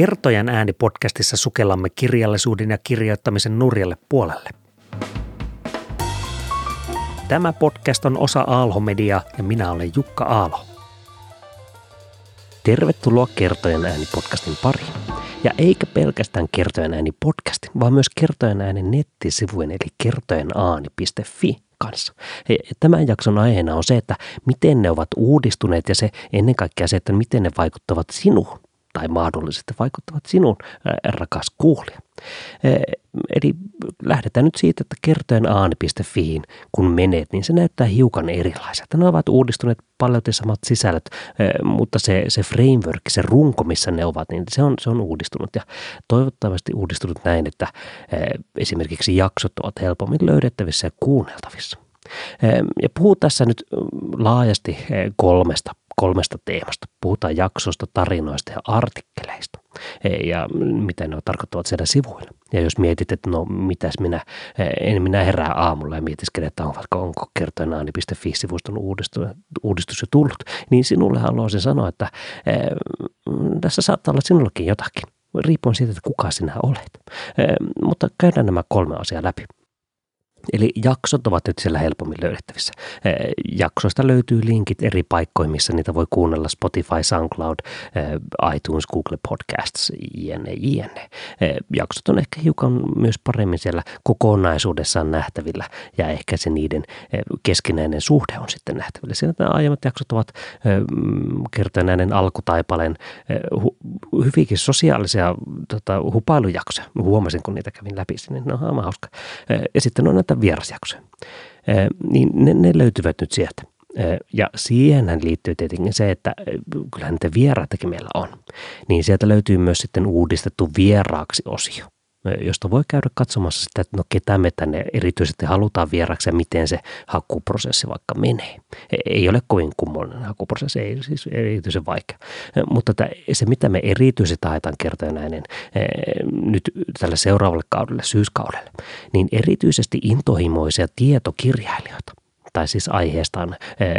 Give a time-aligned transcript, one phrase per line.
[0.00, 4.50] Kertojan ääni podcastissa sukellamme kirjallisuuden ja kirjoittamisen nurjalle puolelle.
[7.28, 10.60] Tämä podcast on osa Aalho Media ja minä olen Jukka Aalo.
[12.62, 14.92] Tervetuloa Kertojan ääni podcastin pariin.
[15.44, 22.14] Ja eikä pelkästään Kertojan ääni podcastin, vaan myös Kertojan ääni nettisivujen eli kertojanaani.fi kanssa.
[22.80, 26.96] Tämän jakson aiheena on se, että miten ne ovat uudistuneet ja se ennen kaikkea se,
[26.96, 30.56] että miten ne vaikuttavat sinuun tai mahdollisesti vaikuttavat sinun,
[31.04, 31.98] rakas kuulija.
[33.36, 33.54] Eli
[34.04, 38.96] lähdetään nyt siitä, että kertojen aani.fiin, kun menet, niin se näyttää hiukan erilaiselta.
[38.96, 41.10] Ne ovat uudistuneet paljon samat sisällöt,
[41.62, 45.50] mutta se, se framework, se runko, missä ne ovat, niin se on, se on uudistunut
[45.54, 45.62] ja
[46.08, 47.66] toivottavasti uudistunut näin, että
[48.58, 51.78] esimerkiksi jaksot ovat helpommin löydettävissä ja kuunneltavissa.
[52.82, 53.64] Ja puhuu tässä nyt
[54.18, 54.78] laajasti
[55.16, 56.86] kolmesta kolmesta teemasta.
[57.00, 59.58] Puhutaan jaksosta, tarinoista ja artikkeleista
[60.24, 62.30] ja mitä ne tarkoittavat siellä sivuilla.
[62.52, 64.24] Ja jos mietit, että no mitäs minä,
[64.80, 69.24] en minä herää aamulla ja mietiskele, että on vaikka onko kertojanaani.fi-sivuston uudistus,
[69.62, 72.10] uudistus jo tullut, niin sinulle haluaisin sanoa, että
[73.60, 75.02] tässä saattaa olla sinullakin jotakin
[75.38, 76.90] riippuen siitä, että kuka sinä olet.
[77.82, 79.44] Mutta käydään nämä kolme asiaa läpi.
[80.52, 82.72] Eli jaksot ovat nyt siellä helpommin löydettävissä.
[83.58, 87.56] Jaksoista löytyy linkit eri paikkoihin, missä niitä voi kuunnella Spotify, SoundCloud,
[88.54, 91.10] iTunes, Google Podcasts, jne, jne.
[91.76, 95.64] Jaksot on ehkä hiukan myös paremmin siellä kokonaisuudessaan nähtävillä
[95.98, 96.82] ja ehkä se niiden
[97.42, 99.14] keskinäinen suhde on sitten nähtävillä.
[99.14, 100.32] Siinä nämä aiemmat jaksot ovat
[101.50, 102.96] kertoa näiden alkutaipaleen
[104.24, 105.34] hyvinkin sosiaalisia
[105.68, 106.88] tota, hupailujaksoja.
[107.02, 109.08] Huomasin, kun niitä kävin läpi, niin ne on hauska.
[109.74, 111.02] Ja sitten on näitä vierasjaksoja.
[112.10, 113.62] Niin ne, ne löytyvät nyt sieltä.
[114.32, 116.34] Ja siihen liittyy tietenkin se, että
[116.94, 118.28] kyllähän niitä vieraitakin meillä on.
[118.88, 121.84] Niin sieltä löytyy myös sitten uudistettu vieraaksi osio
[122.40, 126.68] josta voi käydä katsomassa sitä, että no ketä me tänne erityisesti halutaan vieraksi ja miten
[126.68, 128.56] se hakuprosessi vaikka menee.
[128.92, 132.18] E, ei ole kovin kummallinen hakuprosessi, ei siis erityisen vaikea.
[132.70, 132.92] Mutta
[133.32, 135.42] se, mitä me erityisesti haetaan kertoa näin
[136.32, 136.62] nyt
[137.00, 138.70] tällä seuraavalle kaudelle, syyskaudelle,
[139.12, 142.19] niin erityisesti intohimoisia tietokirjailijoita
[142.52, 143.56] tai siis aiheestaan,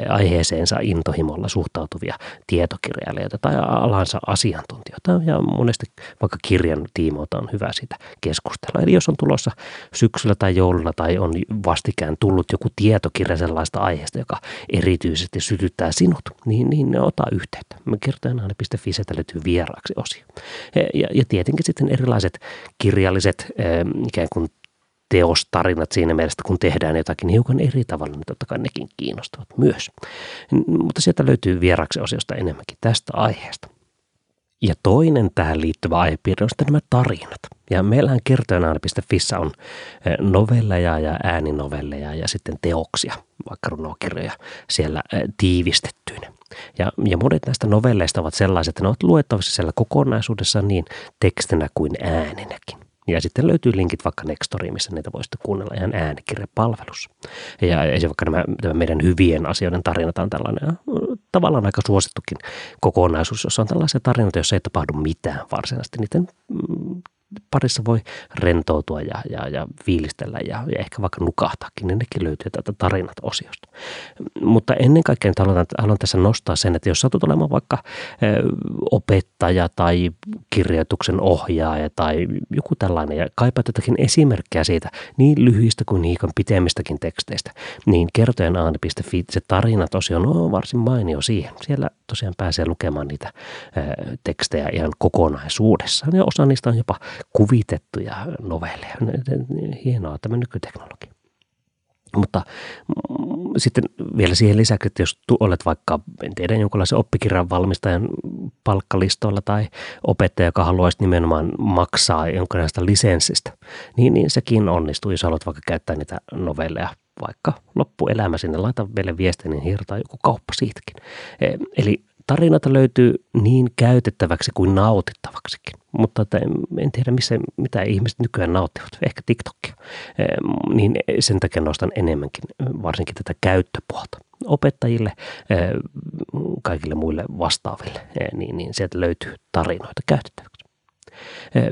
[0.10, 2.16] aiheeseensa intohimolla suhtautuvia
[2.48, 5.12] tietokirjailijoita tai alansa asiantuntijoita.
[5.26, 5.86] Ja monesti
[6.22, 8.82] vaikka kirjan tiimoilta on hyvä siitä keskustella.
[8.82, 9.52] Eli jos on tulossa
[9.94, 11.34] syksyllä tai joululla tai on
[11.66, 14.38] vastikään tullut joku tietokirja sellaista aiheesta, joka
[14.74, 17.76] erityisesti sytyttää sinut, niin, niin ota yhteyttä.
[18.06, 20.24] Kertojanaani.fi sieltä löytyy vieraaksi osio.
[20.94, 22.40] Ja, ja tietenkin sitten erilaiset
[22.78, 23.52] kirjalliset
[24.08, 24.48] ikään kuin
[25.12, 29.92] teostarinat siinä mielessä, kun tehdään jotakin hiukan eri tavalla, niin totta kai nekin kiinnostavat myös.
[30.68, 33.68] Mutta sieltä löytyy vieraksi osiosta enemmänkin tästä aiheesta.
[34.62, 37.40] Ja toinen tähän liittyvä aihepiirre on sitten nämä tarinat.
[37.70, 39.52] Ja meillähän kertojana.fissä on
[40.06, 43.14] eh, novelleja ja ääninovelleja ja sitten teoksia,
[43.50, 44.32] vaikka runokirjoja
[44.70, 46.34] siellä eh, tiivistettyinä.
[46.80, 50.86] Ja, ja monet näistä novelleista ovat sellaiset, että ne ovat luettavissa siellä kokonaisuudessaan niin
[51.20, 52.91] tekstinä kuin ääninäkin.
[53.12, 57.10] Ja sitten löytyy linkit vaikka Nextoriin, missä niitä voisitte kuunnella ihan äänikirjapalvelussa.
[57.62, 60.80] Ja esimerkiksi vaikka nämä, tämä meidän hyvien asioiden tarinat on tällainen
[61.32, 62.38] tavallaan aika suosittukin
[62.80, 65.98] kokonaisuus, jossa on tällaisia tarinoita, joissa ei tapahdu mitään varsinaisesti.
[65.98, 66.81] Niiden mm,
[67.52, 68.00] parissa voi
[68.36, 73.70] rentoutua ja, ja, ja fiilistellä ja, ja ehkä vaikka nukahtaakin, niin nekin löytyy tätä tarinat-osiosta.
[74.42, 77.78] Mutta ennen kaikkea nyt haluan, haluan tässä nostaa sen, että jos satut olemaan vaikka
[78.92, 80.12] opettaja tai
[80.50, 87.00] kirjoituksen ohjaaja tai joku tällainen ja kaipaat jotakin esimerkkejä siitä niin lyhyistä kuin hiukan pitemmistäkin
[87.00, 87.52] teksteistä,
[87.86, 88.54] niin kertojen
[89.32, 91.54] se tarinat-osio on varsin mainio siihen.
[91.62, 93.34] Siellä tosiaan pääsee lukemaan niitä
[94.24, 97.00] tekstejä ihan kokonaisuudessaan ja osa niistä on jopa
[97.34, 98.96] kuvitettuja novelleja.
[99.86, 101.12] Hienoa tämä nykyteknologia.
[102.16, 102.42] Mutta
[102.88, 103.84] mm, sitten
[104.18, 108.08] vielä siihen lisäksi, että jos olet vaikka, en tiedä, jonkinlaisen oppikirjan valmistajan
[108.64, 109.68] palkkalistoilla tai
[110.08, 113.52] opettaja, joka haluaisi nimenomaan maksaa jonkinlaista lisenssistä,
[113.98, 116.90] niin, niin sekin onnistuu, jos haluat vaikka käyttää niitä novelleja
[117.28, 120.96] vaikka loppuelämä sinne, laita vielä viestin, niin hirtaa joku kauppa siitäkin.
[121.42, 125.82] E, eli tarinoita löytyy niin käytettäväksi kuin nautittavaksikin.
[125.98, 126.26] Mutta
[126.78, 129.74] en tiedä, missä, mitä ihmiset nykyään nauttivat, ehkä TikTokia.
[130.74, 134.18] Niin sen takia nostan enemmänkin varsinkin tätä käyttöpuolta.
[134.46, 135.14] Opettajille,
[136.62, 138.02] kaikille muille vastaaville,
[138.34, 140.51] niin, niin sieltä löytyy tarinoita käytettäväksi.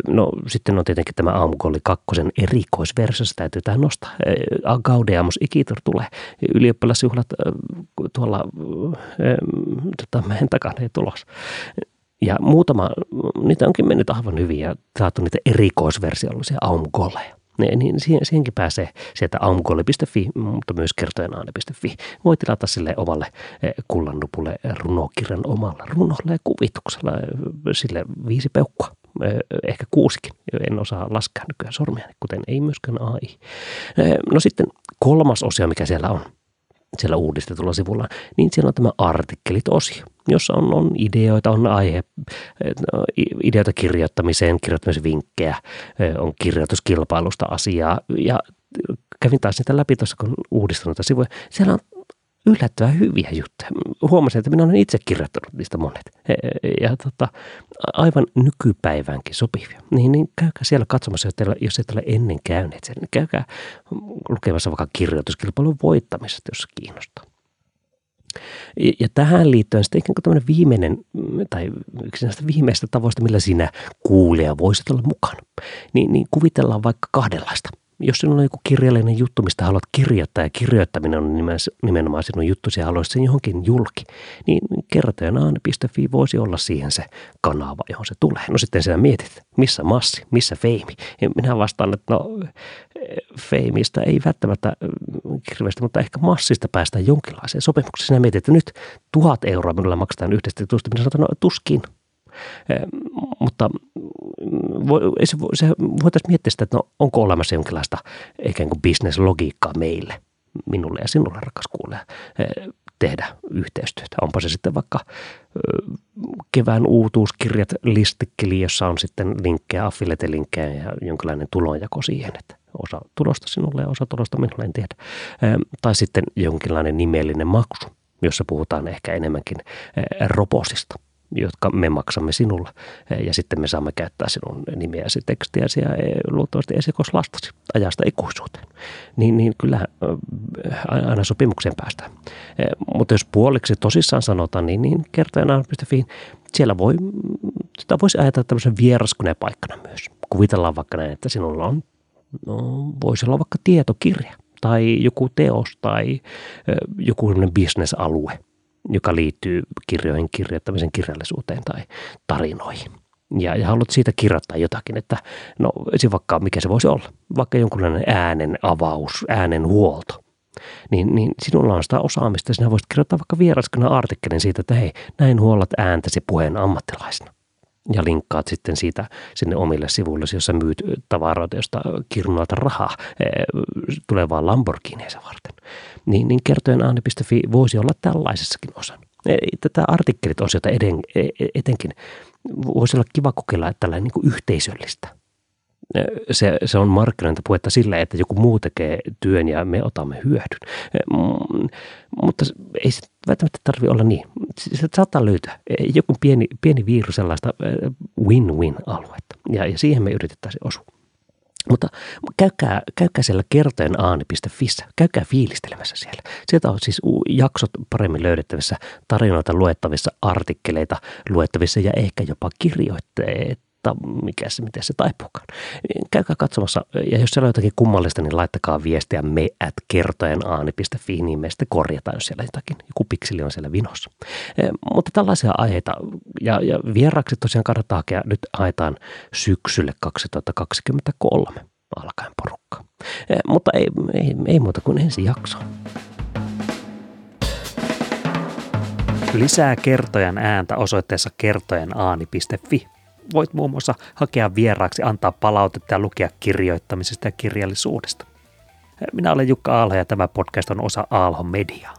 [0.08, 4.12] No sitten on tietenkin tämä Aamukoli kakkosen erikoisversio, se täytyy tähän nostaa.
[4.84, 6.08] Gaudeamus Ikitur tulee.
[6.56, 7.28] Ylioppilasjuhlat
[8.14, 8.44] tuolla
[9.98, 11.26] tota, meidän takana ei tulos.
[12.22, 12.90] Ja muutama,
[13.44, 17.40] niitä onkin mennyt aivan hyvin ja saatu niitä erikoisversiollisia aumgoleja.
[17.60, 21.96] Niin siihen, siihenkin pääsee sieltä aumgolle.fi, mutta myös kertojanaane.fi.
[22.26, 23.28] Voi tilata sille omalle
[23.64, 27.12] eh, kullannupulle runokirjan omalla runolla ja kuvituksella.
[27.12, 27.28] Eh,
[27.72, 28.99] sille viisi peukkua eh,
[29.68, 30.34] ehkä kuusikin.
[30.72, 33.40] En osaa laskea nykyään sormia, kuten ei myöskään AI.
[34.34, 34.68] No sitten
[35.00, 36.20] kolmas osio, mikä siellä on,
[36.98, 38.08] siellä uudistetulla sivulla,
[38.38, 42.04] niin siellä on tämä artikkelit-osio, jossa on, on ideoita, on aihe,
[42.64, 43.04] no,
[43.44, 45.56] ideoita kirjoittamiseen, kirjoittamisvinkkejä,
[46.18, 48.40] on kirjoituskilpailusta asiaa ja
[49.22, 51.28] kävin taas niitä läpi tuossa, kun uudistunut sivuja.
[51.50, 51.80] Siellä on
[52.46, 53.70] yllättävän hyviä juttuja.
[54.10, 56.12] Huomasin, että minä olen itse kirjoittanut niistä monet.
[56.82, 57.28] Ja tota,
[57.94, 59.82] aivan nykypäiväänkin sopivia.
[59.92, 62.96] Niin, niin käykää siellä katsomassa, jos, teillä, jos et ole ennen käyneet sen.
[63.00, 63.46] Niin käykää
[64.30, 67.26] lukemassa vaikka kirjoituskilpailun voittamisesta, jos kiinnostaa.
[69.00, 70.98] Ja, tähän liittyen sitten ikään kuin tämmöinen viimeinen,
[71.50, 71.72] tai
[72.04, 73.70] yksi näistä viimeistä tavoista, millä sinä
[74.08, 75.42] kuulija voisit olla mukana.
[75.94, 80.50] Niin, niin kuvitellaan vaikka kahdenlaista– jos sinulla on joku kirjallinen juttu, mistä haluat kirjoittaa ja
[80.50, 81.34] kirjoittaminen on
[81.84, 84.04] nimenomaan sinun juttusi ja haluaisit sen johonkin julki,
[84.48, 84.60] niin
[84.94, 87.04] kertojanaane.fi voisi olla siihen se
[87.42, 88.44] kanava, johon se tulee.
[88.50, 90.94] No sitten sinä mietit, missä massi, missä feimi.
[91.22, 92.40] Ja minä vastaan, että no
[93.40, 94.74] feimistä ei välttämättä
[95.50, 98.08] hirveästi, mutta ehkä massista päästään jonkinlaiseen sopimukseen.
[98.08, 98.72] Sinä mietit, että nyt
[99.12, 100.90] tuhat euroa minulla maksetaan yhdestä jutusta.
[100.94, 101.82] Minä sanon, no tuskin.
[103.40, 103.70] Mutta
[105.54, 107.98] se, voitaisiin miettiä sitä, että no, onko olemassa jonkinlaista
[108.46, 110.22] ikään kuin bisneslogiikkaa meille,
[110.66, 112.06] minulle ja sinulle, rakas kuulija,
[113.00, 114.18] tehdä yhteistyötä.
[114.22, 115.00] Onpa se sitten vaikka
[116.52, 123.48] kevään uutuuskirjat listikkeli, jossa on sitten linkkejä, affiliate-linkkejä ja jonkinlainen tulonjako siihen, että osa tulosta
[123.48, 124.96] sinulle ja osa tulosta minulle en tiedä.
[125.82, 127.88] Tai sitten jonkinlainen nimellinen maksu,
[128.22, 129.58] jossa puhutaan ehkä enemmänkin
[130.30, 130.96] roposista–
[131.32, 132.74] jotka me maksamme sinulla.
[133.26, 138.68] Ja sitten me saamme käyttää sinun nimeäsi, tekstiäsi ja e, luultavasti esikoslastasi ajasta ikuisuuteen.
[139.18, 139.86] Niin, niin kyllä
[140.88, 142.12] aina sopimukseen päästään.
[142.96, 146.06] Mutta jos puoliksi tosissaan sanotaan, niin, niin kertojana.fi,
[146.54, 146.96] siellä voi,
[147.80, 150.10] sitä voisi ajatella tämmöisen vieraskoneen paikkana myös.
[150.30, 151.84] Kuvitellaan vaikka näin, että sinulla on,
[152.46, 152.58] no,
[153.04, 156.22] voisi olla vaikka tietokirja tai joku teos tai
[156.98, 158.40] joku bisnesalue–
[158.90, 161.84] joka liittyy kirjoihin, kirjoittamisen kirjallisuuteen tai
[162.28, 162.92] tarinoihin.
[163.40, 165.18] Ja, ja haluat siitä kirjoittaa jotakin, että
[165.60, 165.72] no
[166.12, 170.24] vaikka mikä se voisi olla, vaikka jonkunlainen äänen avaus, äänen huolto.
[170.92, 174.92] Niin, niin sinulla on sitä osaamista, sinä voisit kirjoittaa vaikka vieraskana artikkelin siitä, että hei,
[175.20, 177.34] näin huollat ääntäsi puheen ammattilaisena
[177.94, 183.28] ja linkkaat sitten siitä sinne omille sivuille, jossa myyt tavaroita, josta kirnuat rahaa eh,
[184.08, 185.66] tulevaan Lamborghiniinsa varten.
[186.06, 189.00] Niin, niin kertojen aani.fi voisi olla tällaisessakin osan.
[189.62, 191.92] Tätä artikkelit osiota eden, e, e, etenkin
[192.66, 195.19] voisi olla kiva kokeilla tällainen niin kuin yhteisöllistä
[196.32, 200.60] se, se on markkinointipuhetta sillä, että joku muu tekee työn ja me otamme hyödyn.
[202.22, 202.46] Mutta
[202.84, 204.28] ei se välttämättä tarvitse olla niin.
[204.58, 205.60] Se saattaa löytää
[205.96, 207.54] joku pieni, pieni viiru sellaista
[208.28, 210.86] win-win-aluetta ja, ja siihen me yritettäisiin osua.
[211.70, 211.88] Mutta
[212.38, 216.22] käykää, käykää siellä kertojen aani.fissä, käykää fiilistelemässä siellä.
[216.48, 218.76] Sieltä on siis jaksot paremmin löydettävissä,
[219.08, 220.98] tarinoita luettavissa, artikkeleita
[221.30, 225.46] luettavissa ja ehkä jopa kirjoitteet mutta mikä se, miten se taipuukaan.
[226.12, 231.22] Käykää katsomassa, ja jos siellä on jotakin kummallista, niin laittakaa viestiä me at kertojen aani.fi,
[231.22, 234.12] niin me sitten korjataan, jos siellä jotakin, joku pikseli on siellä vinossa.
[234.58, 235.92] E, mutta tällaisia aiheita,
[236.42, 238.96] ja, ja vieraksi tosiaan kannattaa hakea, nyt haetaan
[239.34, 242.84] syksylle 2023 alkaen porukka.
[243.30, 245.58] E, mutta ei, ei, ei muuta kuin ensi jakso.
[249.34, 252.88] Lisää kertojan ääntä osoitteessa kertojenaani.fi
[253.34, 258.26] voit muun muassa hakea vieraaksi, antaa palautetta ja lukea kirjoittamisesta ja kirjallisuudesta.
[259.14, 261.99] Minä olen Jukka Aalho ja tämä podcast on osa Aalho Mediaa.